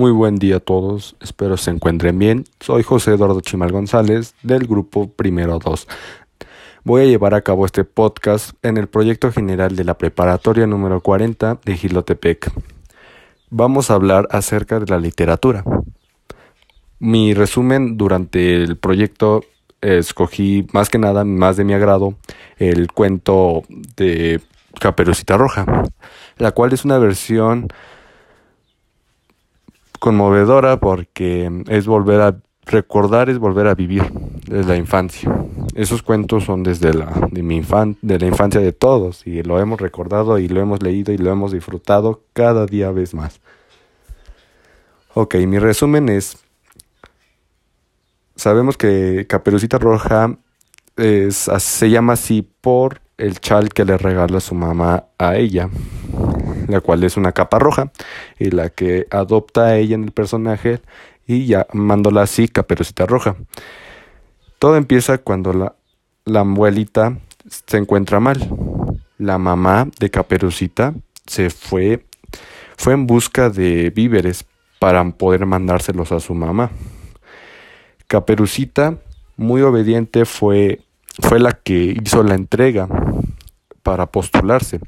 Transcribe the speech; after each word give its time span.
Muy 0.00 0.12
buen 0.12 0.36
día 0.36 0.56
a 0.56 0.60
todos, 0.60 1.14
espero 1.20 1.58
se 1.58 1.70
encuentren 1.70 2.18
bien. 2.18 2.44
Soy 2.58 2.82
José 2.82 3.12
Eduardo 3.12 3.42
Chimal 3.42 3.70
González 3.70 4.34
del 4.42 4.66
grupo 4.66 5.12
Primero 5.12 5.58
2. 5.58 5.86
Voy 6.84 7.02
a 7.02 7.04
llevar 7.04 7.34
a 7.34 7.42
cabo 7.42 7.66
este 7.66 7.84
podcast 7.84 8.52
en 8.62 8.78
el 8.78 8.88
proyecto 8.88 9.30
general 9.30 9.76
de 9.76 9.84
la 9.84 9.98
preparatoria 9.98 10.66
número 10.66 11.02
40 11.02 11.60
de 11.66 11.76
Gilotepec. 11.76 12.50
Vamos 13.50 13.90
a 13.90 13.94
hablar 13.94 14.26
acerca 14.30 14.80
de 14.80 14.86
la 14.86 14.98
literatura. 14.98 15.64
Mi 16.98 17.34
resumen 17.34 17.98
durante 17.98 18.54
el 18.54 18.78
proyecto 18.78 19.44
escogí 19.82 20.66
más 20.72 20.88
que 20.88 20.96
nada, 20.96 21.24
más 21.24 21.58
de 21.58 21.64
mi 21.64 21.74
agrado, 21.74 22.14
el 22.56 22.90
cuento 22.90 23.64
de 23.98 24.40
Caperucita 24.80 25.36
Roja, 25.36 25.66
la 26.38 26.52
cual 26.52 26.72
es 26.72 26.86
una 26.86 26.96
versión 26.96 27.68
conmovedora 30.00 30.80
porque 30.80 31.64
es 31.68 31.86
volver 31.86 32.20
a 32.20 32.36
recordar, 32.66 33.28
es 33.30 33.38
volver 33.38 33.68
a 33.68 33.74
vivir 33.74 34.02
desde 34.46 34.68
la 34.68 34.76
infancia. 34.76 35.32
Esos 35.74 36.02
cuentos 36.02 36.44
son 36.44 36.62
desde 36.62 36.92
la, 36.92 37.28
de, 37.30 37.42
mi 37.42 37.56
infan, 37.56 37.96
de 38.02 38.18
la 38.18 38.26
infancia 38.26 38.60
de 38.60 38.72
todos 38.72 39.26
y 39.26 39.42
lo 39.42 39.60
hemos 39.60 39.80
recordado 39.80 40.38
y 40.38 40.48
lo 40.48 40.60
hemos 40.60 40.82
leído 40.82 41.12
y 41.12 41.18
lo 41.18 41.30
hemos 41.30 41.52
disfrutado 41.52 42.24
cada 42.32 42.66
día 42.66 42.90
vez 42.90 43.14
más. 43.14 43.40
Ok, 45.14 45.36
mi 45.46 45.58
resumen 45.58 46.08
es, 46.08 46.38
sabemos 48.36 48.76
que 48.76 49.26
Caperucita 49.28 49.78
Roja 49.78 50.36
es, 50.96 51.50
se 51.58 51.90
llama 51.90 52.14
así 52.14 52.48
por 52.60 53.00
el 53.18 53.38
chal 53.40 53.68
que 53.68 53.84
le 53.84 53.98
regala 53.98 54.40
su 54.40 54.54
mamá 54.54 55.04
a 55.18 55.36
ella 55.36 55.68
la 56.70 56.80
cual 56.80 57.04
es 57.04 57.16
una 57.16 57.32
capa 57.32 57.58
roja, 57.58 57.92
y 58.38 58.50
la 58.50 58.70
que 58.70 59.06
adopta 59.10 59.66
a 59.66 59.76
ella 59.76 59.94
en 59.94 60.04
el 60.04 60.12
personaje 60.12 60.80
y 61.26 61.46
llamándola 61.46 62.22
así 62.22 62.48
Caperucita 62.48 63.06
Roja. 63.06 63.36
Todo 64.58 64.76
empieza 64.76 65.18
cuando 65.18 65.52
la, 65.52 65.74
la 66.24 66.40
abuelita 66.40 67.18
se 67.66 67.76
encuentra 67.76 68.20
mal. 68.20 68.48
La 69.16 69.38
mamá 69.38 69.88
de 69.98 70.10
Caperucita 70.10 70.94
se 71.26 71.50
fue, 71.50 72.04
fue 72.76 72.94
en 72.94 73.06
busca 73.06 73.48
de 73.48 73.90
víveres 73.90 74.44
para 74.80 75.08
poder 75.10 75.46
mandárselos 75.46 76.10
a 76.10 76.20
su 76.20 76.34
mamá. 76.34 76.70
Caperucita, 78.06 78.98
muy 79.36 79.62
obediente, 79.62 80.24
fue, 80.24 80.80
fue 81.20 81.38
la 81.38 81.52
que 81.52 81.96
hizo 82.02 82.24
la 82.24 82.34
entrega 82.34 82.88
para 83.82 84.06
postularse 84.06 84.80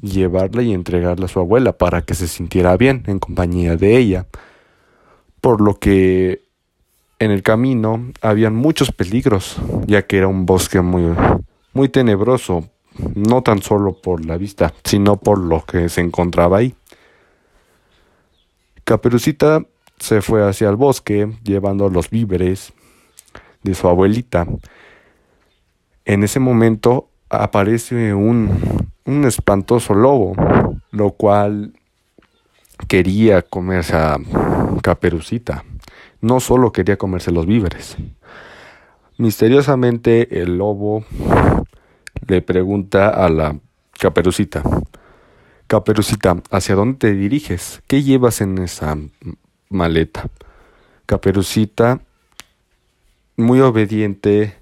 llevarla 0.00 0.62
y 0.62 0.72
entregarla 0.72 1.26
a 1.26 1.28
su 1.28 1.40
abuela 1.40 1.76
para 1.76 2.02
que 2.02 2.14
se 2.14 2.28
sintiera 2.28 2.76
bien 2.76 3.04
en 3.06 3.18
compañía 3.18 3.76
de 3.76 3.96
ella. 3.96 4.26
Por 5.40 5.60
lo 5.60 5.78
que 5.78 6.42
en 7.18 7.30
el 7.30 7.42
camino 7.42 8.12
habían 8.20 8.54
muchos 8.54 8.92
peligros, 8.92 9.56
ya 9.86 10.02
que 10.02 10.18
era 10.18 10.28
un 10.28 10.46
bosque 10.46 10.80
muy, 10.80 11.14
muy 11.72 11.88
tenebroso, 11.88 12.68
no 13.14 13.42
tan 13.42 13.62
solo 13.62 14.00
por 14.00 14.24
la 14.24 14.36
vista, 14.36 14.72
sino 14.84 15.16
por 15.16 15.38
lo 15.38 15.64
que 15.64 15.88
se 15.88 16.00
encontraba 16.00 16.58
ahí. 16.58 16.74
Caperucita 18.84 19.64
se 19.98 20.20
fue 20.20 20.46
hacia 20.46 20.68
el 20.68 20.76
bosque 20.76 21.32
llevando 21.42 21.88
los 21.88 22.10
víveres 22.10 22.72
de 23.62 23.74
su 23.74 23.88
abuelita. 23.88 24.46
En 26.04 26.22
ese 26.22 26.38
momento 26.40 27.08
aparece 27.30 28.12
un, 28.12 28.83
un 29.04 29.24
espantoso 29.24 29.94
lobo, 29.94 30.34
lo 30.90 31.10
cual 31.12 31.74
quería 32.88 33.42
comerse 33.42 33.96
a 33.96 34.18
Caperucita. 34.82 35.64
No 36.20 36.40
solo 36.40 36.72
quería 36.72 36.96
comerse 36.96 37.30
los 37.30 37.46
víveres. 37.46 37.96
Misteriosamente 39.18 40.40
el 40.42 40.58
lobo 40.58 41.04
le 42.26 42.42
pregunta 42.42 43.08
a 43.10 43.28
la 43.28 43.56
Caperucita, 43.98 44.62
Caperucita, 45.66 46.42
¿hacia 46.50 46.74
dónde 46.74 46.98
te 46.98 47.12
diriges? 47.12 47.82
¿Qué 47.86 48.02
llevas 48.02 48.40
en 48.40 48.58
esa 48.58 48.98
maleta? 49.68 50.28
Caperucita, 51.06 52.00
muy 53.36 53.60
obediente, 53.60 54.56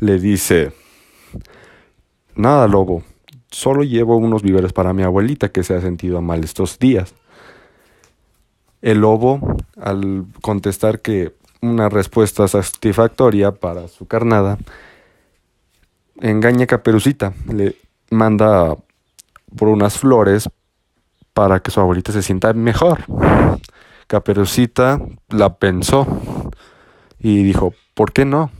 le 0.00 0.18
dice, 0.18 0.72
Nada, 2.34 2.66
lobo, 2.66 3.02
Solo 3.52 3.82
llevo 3.82 4.16
unos 4.16 4.42
víveres 4.42 4.72
para 4.72 4.94
mi 4.94 5.02
abuelita 5.02 5.50
que 5.50 5.62
se 5.62 5.74
ha 5.74 5.80
sentido 5.82 6.22
mal 6.22 6.42
estos 6.42 6.78
días. 6.78 7.14
El 8.80 9.02
lobo, 9.02 9.58
al 9.78 10.24
contestar 10.40 11.00
que 11.00 11.34
una 11.60 11.90
respuesta 11.90 12.48
satisfactoria 12.48 13.52
para 13.52 13.88
su 13.88 14.06
carnada, 14.06 14.56
engaña 16.18 16.64
a 16.64 16.66
Caperucita, 16.66 17.34
le 17.52 17.76
manda 18.10 18.74
por 19.54 19.68
unas 19.68 19.98
flores 19.98 20.48
para 21.34 21.60
que 21.60 21.70
su 21.70 21.78
abuelita 21.78 22.10
se 22.10 22.22
sienta 22.22 22.54
mejor. 22.54 23.04
Caperucita 24.06 24.98
la 25.28 25.56
pensó 25.56 26.06
y 27.18 27.44
dijo, 27.44 27.74
¿por 27.92 28.12
qué 28.12 28.24
no? 28.24 28.50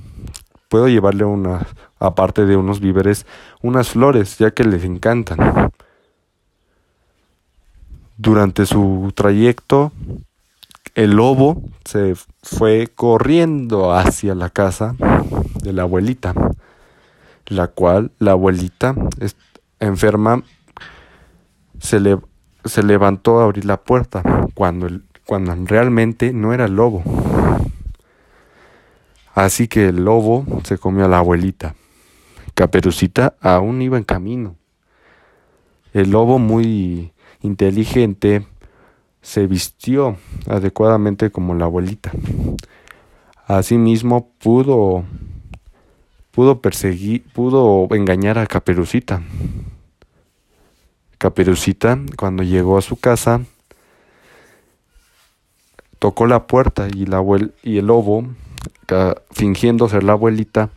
Puedo 0.72 0.88
llevarle 0.88 1.27
una, 1.27 1.66
aparte 1.99 2.47
de 2.47 2.56
unos 2.56 2.81
víveres, 2.81 3.27
unas 3.60 3.91
flores, 3.91 4.38
ya 4.38 4.53
que 4.53 4.65
les 4.65 4.84
encantan. 4.84 5.71
Durante 8.16 8.65
su 8.65 9.12
trayecto, 9.15 9.93
el 10.94 11.10
lobo 11.10 11.60
se 11.84 12.15
fue 12.43 12.88
corriendo 12.94 13.93
hacia 13.93 14.34
la 14.34 14.49
casa 14.49 14.94
de 15.62 15.75
la 15.75 15.83
abuelita, 15.83 16.33
la 17.49 17.66
cual 17.66 18.10
la 18.19 18.31
abuelita 18.31 18.94
enferma 19.78 20.43
se, 21.81 22.00
le, 22.00 22.16
se 22.65 22.83
levantó 22.83 23.41
a 23.41 23.44
abrir 23.44 23.66
la 23.66 23.77
puerta 23.77 24.22
cuando, 24.54 24.89
cuando 25.27 25.54
realmente 25.66 26.33
no 26.33 26.54
era 26.54 26.65
el 26.65 26.77
lobo. 26.77 27.03
Así 29.34 29.69
que 29.69 29.88
el 29.88 30.04
lobo 30.04 30.44
se 30.65 30.78
comió 30.78 31.06
a 31.06 31.09
la 31.09 31.19
abuelita. 31.19 31.75
Caperucita 32.54 33.34
aún 33.41 33.81
iba 33.81 33.97
en 33.97 34.04
camino. 34.04 34.56
El 35.94 36.10
lobo, 36.10 36.38
muy 36.38 37.12
inteligente, 37.41 38.47
se 39.22 39.47
vistió 39.47 40.16
adecuadamente 40.47 41.31
como 41.31 41.54
la 41.54 41.65
abuelita. 41.65 42.12
Asimismo 43.47 44.31
pudo 44.38 45.04
pudo 46.32 46.60
perseguir, 46.60 47.25
pudo 47.32 47.87
engañar 47.94 48.38
a 48.38 48.47
Caperucita. 48.47 49.22
Caperucita, 51.19 51.98
cuando 52.16 52.42
llegó 52.42 52.78
a 52.78 52.82
su 52.82 52.97
casa, 52.97 53.42
tocó 55.98 56.26
la 56.26 56.47
puerta 56.47 56.88
y, 56.92 57.06
la 57.06 57.22
y 57.62 57.78
el 57.78 57.87
lobo 57.87 58.25
fingiendo 59.31 59.89
ser 59.89 60.05
la 60.05 60.12
abuelita, 60.12 60.71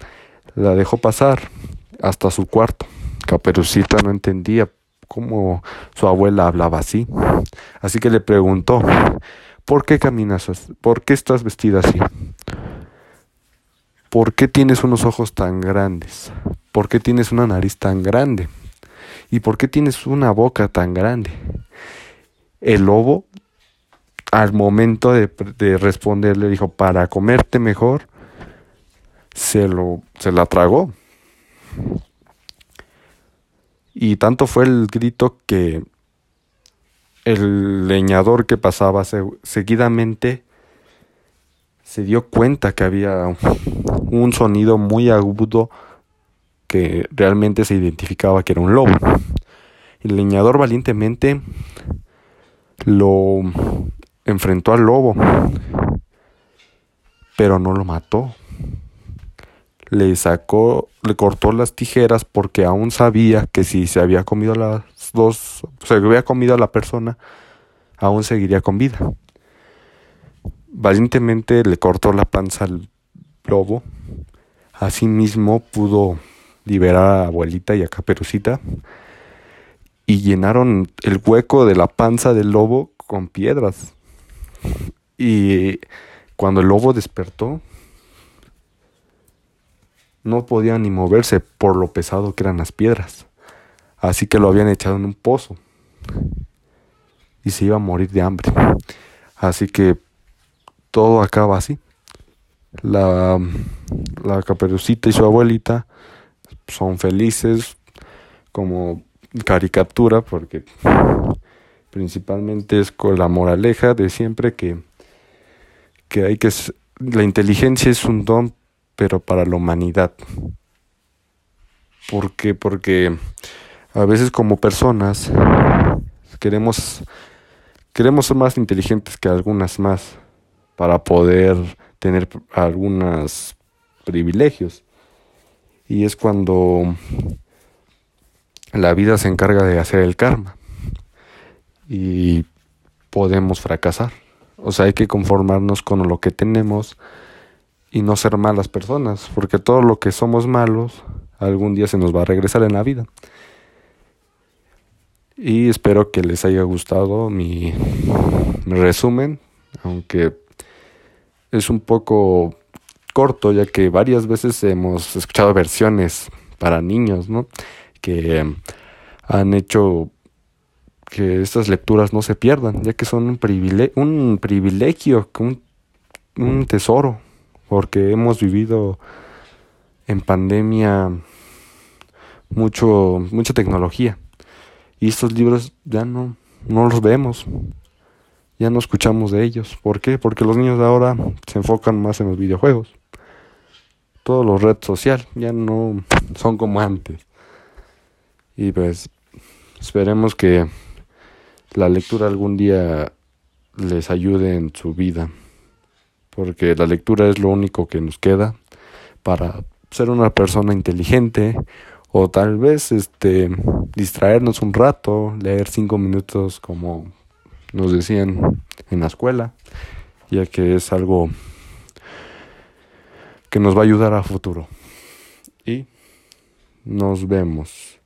la 0.56 0.75
dejó 0.75 0.97
pasar 0.97 1.50
hasta 2.01 2.31
su 2.31 2.46
cuarto. 2.46 2.85
Caperucita 3.25 3.97
no 4.03 4.12
entendía 4.12 4.69
cómo 5.07 5.63
su 5.95 6.07
abuela 6.07 6.47
hablaba 6.47 6.79
así. 6.79 7.07
Así 7.81 8.00
que 8.00 8.09
le 8.09 8.19
preguntó, 8.19 8.81
¿por 9.66 9.85
qué 9.85 10.00
caminas 10.00 10.50
así? 10.50 10.74
¿Por 10.81 11.03
qué 11.03 11.13
estás 11.13 11.44
vestida 11.44 11.79
así? 11.79 12.00
¿Por 14.09 14.34
qué 14.34 14.47
tienes 14.47 14.84
unos 14.84 15.03
ojos 15.03 15.34
tan 15.34 15.59
grandes? 15.59 16.31
¿Por 16.71 16.88
qué 16.88 17.00
tienes 17.00 17.31
una 17.31 17.48
nariz 17.48 17.77
tan 17.77 18.01
grande? 18.01 18.48
¿Y 19.30 19.42
por 19.42 19.57
qué 19.57 19.68
tienes 19.68 20.06
una 20.07 20.31
boca 20.31 20.68
tan 20.68 20.94
grande? 20.94 21.31
El 22.62 22.86
lobo 22.86 23.25
al 24.41 24.53
momento 24.53 25.13
de, 25.13 25.29
de 25.57 25.77
responder 25.77 26.35
le 26.35 26.49
dijo, 26.49 26.67
para 26.67 27.07
comerte 27.07 27.57
mejor, 27.59 28.07
se, 29.33 29.67
lo, 29.67 30.01
se 30.19 30.31
la 30.31 30.45
tragó. 30.45 30.91
Y 33.93 34.17
tanto 34.17 34.45
fue 34.45 34.65
el 34.65 34.87
grito 34.91 35.37
que 35.45 35.83
el 37.23 37.87
leñador 37.87 38.45
que 38.45 38.57
pasaba 38.57 39.03
seguidamente 39.43 40.43
se 41.83 42.03
dio 42.03 42.27
cuenta 42.27 42.73
que 42.73 42.83
había 42.83 43.35
un 43.87 44.33
sonido 44.33 44.77
muy 44.77 45.09
agudo 45.09 45.69
que 46.67 47.07
realmente 47.11 47.63
se 47.63 47.75
identificaba 47.75 48.43
que 48.43 48.53
era 48.53 48.61
un 48.61 48.73
lobo. 48.73 48.91
El 50.01 50.15
leñador 50.17 50.57
valientemente 50.57 51.41
lo 52.85 53.41
enfrentó 54.25 54.74
al 54.74 54.81
lobo, 54.81 55.16
pero 57.38 57.60
no 57.60 57.74
lo 57.74 57.86
mató. 57.86 58.36
Le 59.89 60.16
sacó, 60.16 60.89
le 61.04 61.16
cortó 61.16 61.51
las 61.51 61.74
tijeras 61.74 62.25
porque 62.25 62.66
aún 62.66 62.89
sabía 62.89 63.48
que 63.51 63.63
si 63.63 63.86
se 63.86 64.00
había 64.00 64.24
comido 64.24 64.56
las 64.56 64.83
dos, 65.13 65.62
se 65.83 65.94
había 65.94 66.24
comido 66.24 66.56
a 66.56 66.57
la 66.57 66.72
persona, 66.72 67.18
aún 67.98 68.24
seguiría 68.24 68.62
con 68.62 68.77
vida. 68.77 68.98
valientemente 70.78 71.63
le 71.63 71.78
cortó 71.78 72.12
la 72.12 72.25
panza 72.25 72.66
al 72.66 72.89
lobo. 73.45 73.83
Asimismo 74.74 75.62
pudo 75.62 76.19
liberar 76.66 77.21
a 77.21 77.28
abuelita 77.28 77.75
y 77.75 77.83
a 77.83 77.88
caperucita 77.88 78.60
y 80.06 80.21
llenaron 80.21 80.92
el 81.04 81.21
hueco 81.25 81.66
de 81.66 81.75
la 81.75 81.88
panza 81.88 82.33
del 82.33 82.51
lobo 82.51 82.92
con 82.98 83.28
piedras. 83.28 83.94
Y 85.17 85.79
cuando 86.35 86.62
el 86.62 86.67
lobo 86.67 86.94
despertó, 86.94 87.62
no 90.23 90.45
podía 90.45 90.77
ni 90.79 90.89
moverse 90.89 91.39
por 91.39 91.75
lo 91.75 91.94
pesado 91.94 92.33
que 92.33 92.44
eran 92.44 92.57
las 92.57 92.71
piedras. 92.71 93.27
Así 93.97 94.27
que 94.27 94.39
lo 94.39 94.50
habían 94.50 94.67
echado 94.67 94.95
en 94.95 95.06
un 95.06 95.13
pozo. 95.13 95.56
Y 97.44 97.51
se 97.51 97.65
iba 97.65 97.75
a 97.75 97.79
morir 97.79 98.09
de 98.09 98.21
hambre. 98.21 98.51
Así 99.35 99.67
que 99.67 99.97
todo 100.91 101.21
acaba 101.21 101.57
así. 101.57 101.77
La, 102.81 103.39
la 104.23 104.41
caperucita 104.41 105.09
y 105.09 105.13
su 105.13 105.23
abuelita 105.23 105.85
son 106.68 106.97
felices 106.97 107.77
como 108.51 109.03
caricatura 109.45 110.21
porque 110.21 110.63
principalmente 111.91 112.79
es 112.79 112.91
con 112.91 113.18
la 113.18 113.27
moraleja 113.27 113.94
de 113.94 114.09
siempre 114.09 114.53
que, 114.53 114.77
que 116.07 116.25
hay 116.25 116.38
que 116.38 116.50
la 117.00 117.24
inteligencia 117.24 117.92
es 117.92 118.06
un 118.06 118.25
don 118.25 118.54
pero 118.96 119.19
para 119.19 119.46
la 119.46 119.56
humanidad 119.56 120.13
¿por 122.10 122.36
qué? 122.36 122.54
porque 122.54 123.18
a 123.94 124.06
veces 124.06 124.31
como 124.31 124.57
personas 124.57 125.31
queremos 126.40 127.04
queremos 127.94 128.25
ser 128.25 128.38
más 128.38 128.57
inteligentes 128.57 129.18
que 129.18 129.30
algunas 129.30 129.80
más 129.80 130.18
para 130.75 131.04
poder 131.04 131.57
tener 132.00 132.28
algunos 132.54 133.56
privilegios 134.06 134.84
y 135.88 136.06
es 136.06 136.16
cuando 136.16 136.96
la 138.74 138.94
vida 138.94 139.18
se 139.18 139.28
encarga 139.28 139.63
de 139.63 139.80
hacer 139.80 140.02
el 140.02 140.16
karma 140.16 140.57
y 141.88 142.46
podemos 143.10 143.62
fracasar. 143.62 144.12
O 144.65 144.71
sea, 144.71 144.85
hay 144.85 144.94
que 144.94 145.07
conformarnos 145.07 145.83
con 145.83 146.07
lo 146.07 146.17
que 146.19 146.31
tenemos 146.31 146.97
y 147.91 148.01
no 148.01 148.15
ser 148.15 148.35
malas 148.35 148.67
personas, 148.67 149.29
porque 149.35 149.59
todo 149.59 149.83
lo 149.83 150.00
que 150.00 150.12
somos 150.12 150.47
malos 150.47 151.03
algún 151.38 151.75
día 151.75 151.85
se 151.85 152.00
nos 152.00 152.15
va 152.15 152.23
a 152.23 152.25
regresar 152.25 152.63
en 152.63 152.73
la 152.73 152.81
vida. 152.81 153.06
Y 155.38 155.69
espero 155.69 156.09
que 156.09 156.21
les 156.23 156.45
haya 156.45 156.63
gustado 156.63 157.29
mi, 157.29 157.75
mi 158.65 158.73
resumen, 158.79 159.39
aunque 159.83 160.35
es 161.51 161.69
un 161.69 161.79
poco 161.79 162.56
corto, 163.13 163.51
ya 163.51 163.68
que 163.68 163.89
varias 163.89 164.25
veces 164.25 164.63
hemos 164.63 165.15
escuchado 165.15 165.53
versiones 165.53 166.31
para 166.57 166.81
niños, 166.81 167.29
¿no? 167.29 167.47
Que 168.01 168.44
han 169.27 169.53
hecho 169.53 170.09
que 171.10 171.42
estas 171.42 171.68
lecturas 171.68 172.13
no 172.13 172.22
se 172.22 172.36
pierdan, 172.36 172.84
ya 172.84 172.94
que 172.94 173.06
son 173.06 173.28
un, 173.28 173.38
privilegio, 173.38 173.94
un 173.96 174.38
privilegio, 174.42 175.30
un, 175.40 175.62
un 176.38 176.66
tesoro, 176.66 177.19
porque 177.69 178.12
hemos 178.12 178.40
vivido 178.40 179.00
en 180.07 180.22
pandemia 180.22 181.12
mucho, 182.50 183.25
mucha 183.31 183.54
tecnología. 183.54 184.18
Y 185.00 185.10
estos 185.10 185.34
libros 185.34 185.74
ya 185.84 186.06
no, 186.06 186.36
no 186.68 186.90
los 186.90 187.02
vemos, 187.02 187.46
ya 188.57 188.69
no 188.69 188.80
escuchamos 188.80 189.31
de 189.31 189.44
ellos. 189.44 189.78
¿Por 189.81 190.00
qué? 190.00 190.18
Porque 190.18 190.46
los 190.46 190.57
niños 190.57 190.80
de 190.80 190.86
ahora 190.86 191.16
se 191.48 191.60
enfocan 191.60 192.02
más 192.02 192.19
en 192.22 192.30
los 192.30 192.38
videojuegos 192.38 192.96
todos 194.25 194.44
los 194.44 194.60
redes 194.60 194.80
sociales 194.81 195.28
ya 195.36 195.54
no 195.54 196.04
son 196.36 196.57
como 196.57 196.81
antes. 196.81 197.28
Y 198.57 198.72
pues 198.72 199.07
esperemos 199.80 200.34
que 200.34 200.68
la 201.75 201.89
lectura 201.89 202.27
algún 202.27 202.57
día 202.57 203.12
les 203.77 204.10
ayude 204.10 204.56
en 204.56 204.74
su 204.74 204.94
vida, 204.94 205.30
porque 206.30 206.75
la 206.75 206.88
lectura 206.88 207.30
es 207.30 207.39
lo 207.39 207.50
único 207.50 207.88
que 207.88 208.01
nos 208.01 208.18
queda 208.18 208.56
para 209.24 209.63
ser 209.92 210.10
una 210.10 210.30
persona 210.30 210.74
inteligente 210.74 211.56
o 212.12 212.30
tal 212.30 212.57
vez 212.57 212.92
este 212.92 213.50
distraernos 213.95 214.62
un 214.62 214.74
rato, 214.74 215.36
leer 215.42 215.68
cinco 215.68 215.98
minutos 215.98 216.60
como 216.60 217.12
nos 217.74 217.92
decían 217.92 218.62
en 218.89 219.00
la 219.01 219.07
escuela, 219.07 219.54
ya 220.31 220.45
que 220.45 220.75
es 220.75 220.94
algo 220.94 221.30
que 223.50 223.60
nos 223.60 223.75
va 223.75 223.81
a 223.81 223.83
ayudar 223.83 224.13
a 224.13 224.24
futuro. 224.24 224.68
Y 225.66 225.88
nos 226.86 227.28
vemos. 227.28 228.00